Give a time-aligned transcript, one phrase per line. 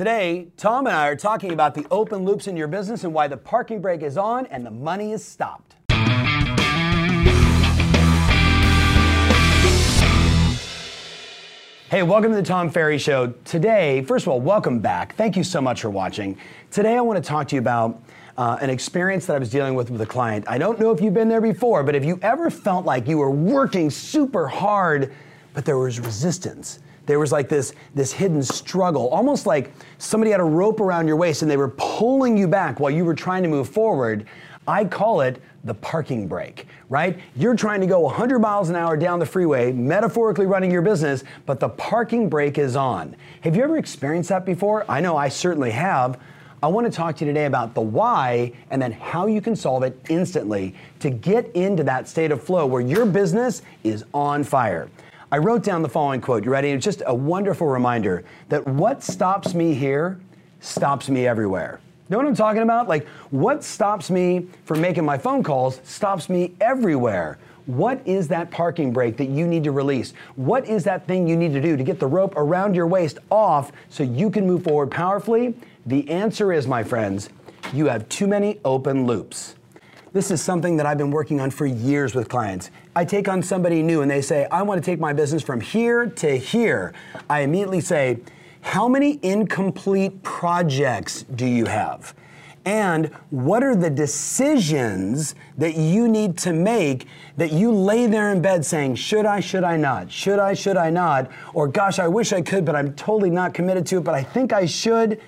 [0.00, 3.28] Today, Tom and I are talking about the open loops in your business and why
[3.28, 5.74] the parking brake is on and the money is stopped.
[11.90, 13.34] Hey, welcome to the Tom Ferry Show.
[13.44, 15.16] Today, first of all, welcome back.
[15.16, 16.38] Thank you so much for watching.
[16.70, 18.02] Today, I want to talk to you about
[18.38, 20.46] uh, an experience that I was dealing with with a client.
[20.48, 23.18] I don't know if you've been there before, but if you ever felt like you
[23.18, 25.12] were working super hard,
[25.52, 26.78] but there was resistance,
[27.10, 31.16] there was like this, this hidden struggle, almost like somebody had a rope around your
[31.16, 34.26] waist and they were pulling you back while you were trying to move forward.
[34.68, 37.18] I call it the parking brake, right?
[37.34, 41.24] You're trying to go 100 miles an hour down the freeway, metaphorically running your business,
[41.46, 43.16] but the parking brake is on.
[43.40, 44.88] Have you ever experienced that before?
[44.88, 46.16] I know I certainly have.
[46.62, 49.56] I want to talk to you today about the why and then how you can
[49.56, 54.44] solve it instantly to get into that state of flow where your business is on
[54.44, 54.88] fire.
[55.32, 56.44] I wrote down the following quote.
[56.44, 56.70] You ready?
[56.70, 60.18] It's just a wonderful reminder that what stops me here
[60.58, 61.78] stops me everywhere.
[62.08, 62.88] Know what I'm talking about?
[62.88, 67.38] Like, what stops me from making my phone calls stops me everywhere.
[67.66, 70.14] What is that parking brake that you need to release?
[70.34, 73.18] What is that thing you need to do to get the rope around your waist
[73.30, 75.54] off so you can move forward powerfully?
[75.86, 77.28] The answer is, my friends,
[77.72, 79.54] you have too many open loops.
[80.12, 82.72] This is something that I've been working on for years with clients.
[82.96, 85.60] I take on somebody new and they say, I want to take my business from
[85.60, 86.92] here to here.
[87.28, 88.18] I immediately say,
[88.60, 92.12] How many incomplete projects do you have?
[92.64, 98.42] And what are the decisions that you need to make that you lay there in
[98.42, 100.10] bed saying, Should I, should I not?
[100.10, 101.30] Should I, should I not?
[101.54, 104.24] Or, Gosh, I wish I could, but I'm totally not committed to it, but I
[104.24, 105.20] think I should.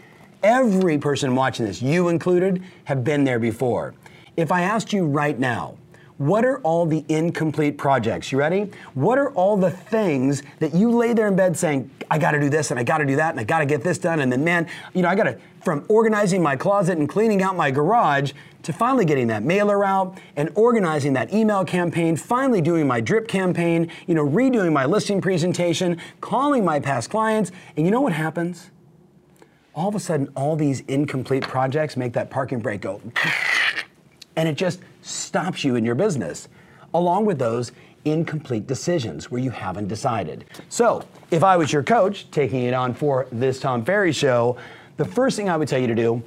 [0.43, 3.95] Every person watching this, you included, have been there before.
[4.37, 5.77] If I asked you right now,
[6.17, 8.33] what are all the incomplete projects?
[8.33, 8.71] You ready?
[8.95, 12.49] What are all the things that you lay there in bed saying, I gotta do
[12.49, 14.69] this and I gotta do that and I gotta get this done and then, man,
[14.95, 19.05] you know, I gotta, from organizing my closet and cleaning out my garage to finally
[19.05, 24.15] getting that mailer out and organizing that email campaign, finally doing my drip campaign, you
[24.15, 27.51] know, redoing my listing presentation, calling my past clients.
[27.77, 28.71] And you know what happens?
[29.75, 33.01] All of a sudden, all these incomplete projects make that parking brake go
[34.37, 36.49] and it just stops you in your business,
[36.95, 37.73] along with those
[38.05, 40.45] incomplete decisions where you haven't decided.
[40.69, 44.57] So, if I was your coach taking it on for this Tom Ferry show,
[44.97, 46.23] the first thing I would tell you to do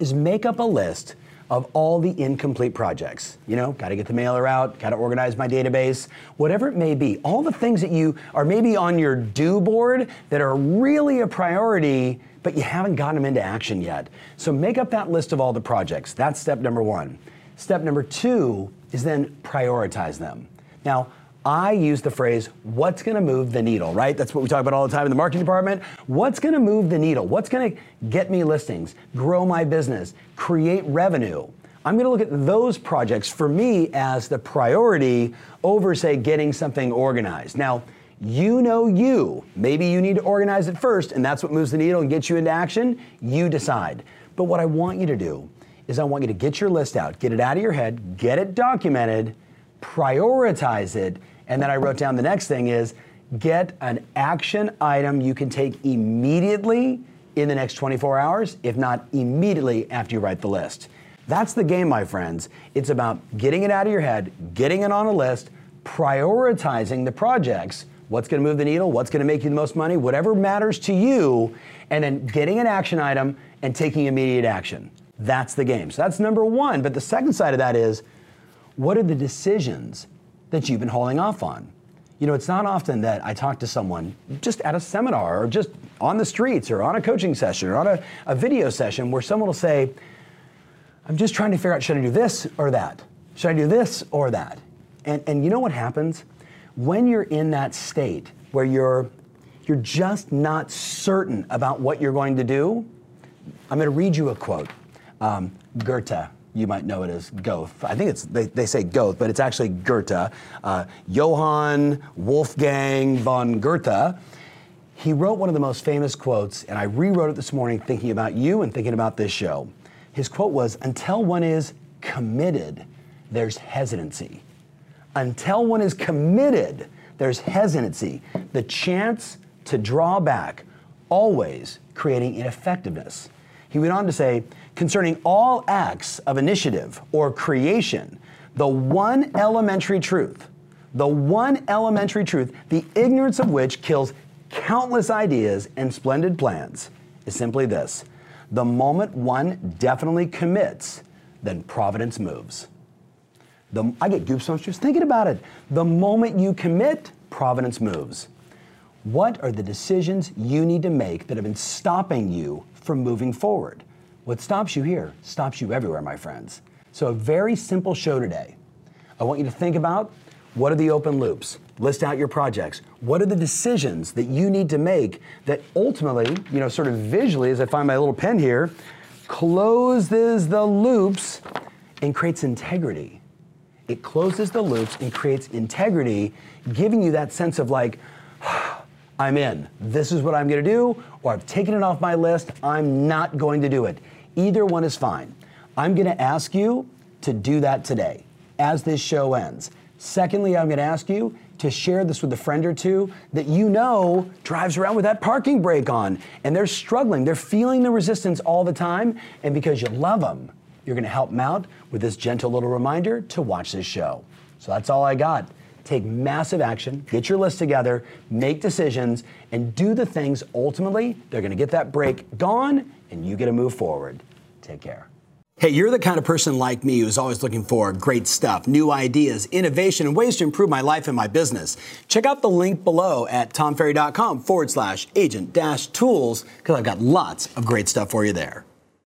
[0.00, 1.16] is make up a list
[1.50, 3.36] of all the incomplete projects.
[3.46, 6.76] You know, got to get the mailer out, got to organize my database, whatever it
[6.76, 7.18] may be.
[7.18, 11.26] All the things that you are maybe on your do board that are really a
[11.26, 14.08] priority but you haven't gotten them into action yet.
[14.36, 16.14] So make up that list of all the projects.
[16.14, 17.18] That's step number one.
[17.56, 20.48] Step number two is then prioritize them.
[20.84, 21.08] Now,
[21.44, 24.14] I use the phrase, what's gonna move the needle, right?
[24.14, 25.82] That's what we talk about all the time in the marketing department.
[26.06, 27.26] What's gonna move the needle?
[27.26, 27.72] What's gonna
[28.10, 31.46] get me listings, grow my business, create revenue?
[31.86, 35.34] I'm gonna look at those projects for me as the priority
[35.64, 37.56] over, say, getting something organized.
[37.56, 37.82] Now,
[38.20, 39.42] you know you.
[39.56, 42.28] Maybe you need to organize it first, and that's what moves the needle and gets
[42.28, 43.00] you into action.
[43.22, 44.02] You decide.
[44.36, 45.48] But what I want you to do
[45.88, 48.18] is I want you to get your list out, get it out of your head,
[48.18, 49.34] get it documented,
[49.80, 51.16] prioritize it,
[51.48, 52.94] and then I wrote down the next thing is
[53.38, 57.00] get an action item you can take immediately
[57.36, 60.88] in the next 24 hours, if not immediately after you write the list.
[61.28, 62.48] That's the game, my friends.
[62.74, 65.50] It's about getting it out of your head, getting it on a list,
[65.84, 69.56] prioritizing the projects what's going to move the needle, what's going to make you the
[69.56, 71.54] most money, whatever matters to you,
[71.90, 74.90] and then getting an action item and taking immediate action.
[75.20, 75.92] That's the game.
[75.92, 76.82] So that's number one.
[76.82, 78.02] But the second side of that is
[78.80, 80.06] what are the decisions
[80.50, 81.70] that you've been holding off on?
[82.18, 85.46] You know, it's not often that I talk to someone just at a seminar or
[85.46, 85.70] just
[86.00, 89.22] on the streets or on a coaching session or on a, a video session where
[89.22, 89.90] someone will say,
[91.08, 93.02] I'm just trying to figure out should I do this or that?
[93.36, 94.58] Should I do this or that?
[95.04, 96.24] And, and you know what happens?
[96.76, 99.10] when you're in that state where you're
[99.66, 102.84] you're just not certain about what you're going to do,
[103.70, 104.68] I'm going to read you a quote.
[105.20, 107.84] Um, Goethe, you might know it as Goethe.
[107.84, 110.32] I think it's they, they say Goethe, but it's actually Goethe.
[110.64, 114.16] Uh, Johann Wolfgang von Goethe.
[114.96, 118.10] He wrote one of the most famous quotes, and I rewrote it this morning thinking
[118.10, 119.68] about you and thinking about this show.
[120.12, 122.84] His quote was Until one is committed,
[123.30, 124.42] there's hesitancy.
[125.14, 126.88] Until one is committed,
[127.18, 128.22] there's hesitancy,
[128.52, 130.64] the chance to draw back,
[131.08, 133.28] always creating ineffectiveness.
[133.70, 134.44] He went on to say,
[134.74, 138.18] concerning all acts of initiative or creation,
[138.56, 140.48] the one elementary truth,
[140.94, 144.12] the one elementary truth, the ignorance of which kills
[144.50, 146.90] countless ideas and splendid plans,
[147.26, 148.04] is simply this
[148.52, 151.04] the moment one definitely commits,
[151.42, 152.66] then providence moves.
[153.72, 155.40] The, I get goosebumps just thinking about it.
[155.70, 158.26] The moment you commit, providence moves.
[159.04, 163.32] What are the decisions you need to make that have been stopping you from moving
[163.32, 163.82] forward?
[164.24, 166.60] What stops you here stops you everywhere, my friends.
[166.92, 168.56] So, a very simple show today.
[169.18, 170.12] I want you to think about
[170.54, 171.58] what are the open loops?
[171.78, 172.82] List out your projects.
[173.00, 176.96] What are the decisions that you need to make that ultimately, you know, sort of
[176.96, 178.70] visually, as I find my little pen here,
[179.28, 181.40] closes the loops
[182.02, 183.22] and creates integrity.
[183.88, 186.34] It closes the loops and creates integrity,
[186.74, 187.98] giving you that sense of like,
[189.20, 189.68] I'm in.
[189.80, 192.52] This is what I'm going to do, or I've taken it off my list.
[192.62, 193.98] I'm not going to do it.
[194.34, 195.34] Either one is fine.
[195.76, 196.88] I'm going to ask you
[197.20, 198.24] to do that today
[198.58, 199.72] as this show ends.
[199.98, 203.46] Secondly, I'm going to ask you to share this with a friend or two that
[203.46, 207.22] you know drives around with that parking brake on and they're struggling.
[207.22, 209.20] They're feeling the resistance all the time.
[209.42, 210.50] And because you love them,
[210.86, 214.24] you're going to help them out with this gentle little reminder to watch this show.
[214.60, 215.46] So that's all I got.
[215.84, 221.40] Take massive action, get your list together, make decisions, and do the things ultimately they're
[221.40, 224.22] going to get that brake gone and you get to move forward.
[224.62, 225.08] Take care.
[225.60, 228.90] Hey, you're the kind of person like me who's always looking for great stuff, new
[228.90, 231.76] ideas, innovation, and ways to improve my life and my business.
[232.08, 237.00] Check out the link below at tomferry.com forward slash agent dash tools because I've got
[237.00, 238.64] lots of great stuff for you there.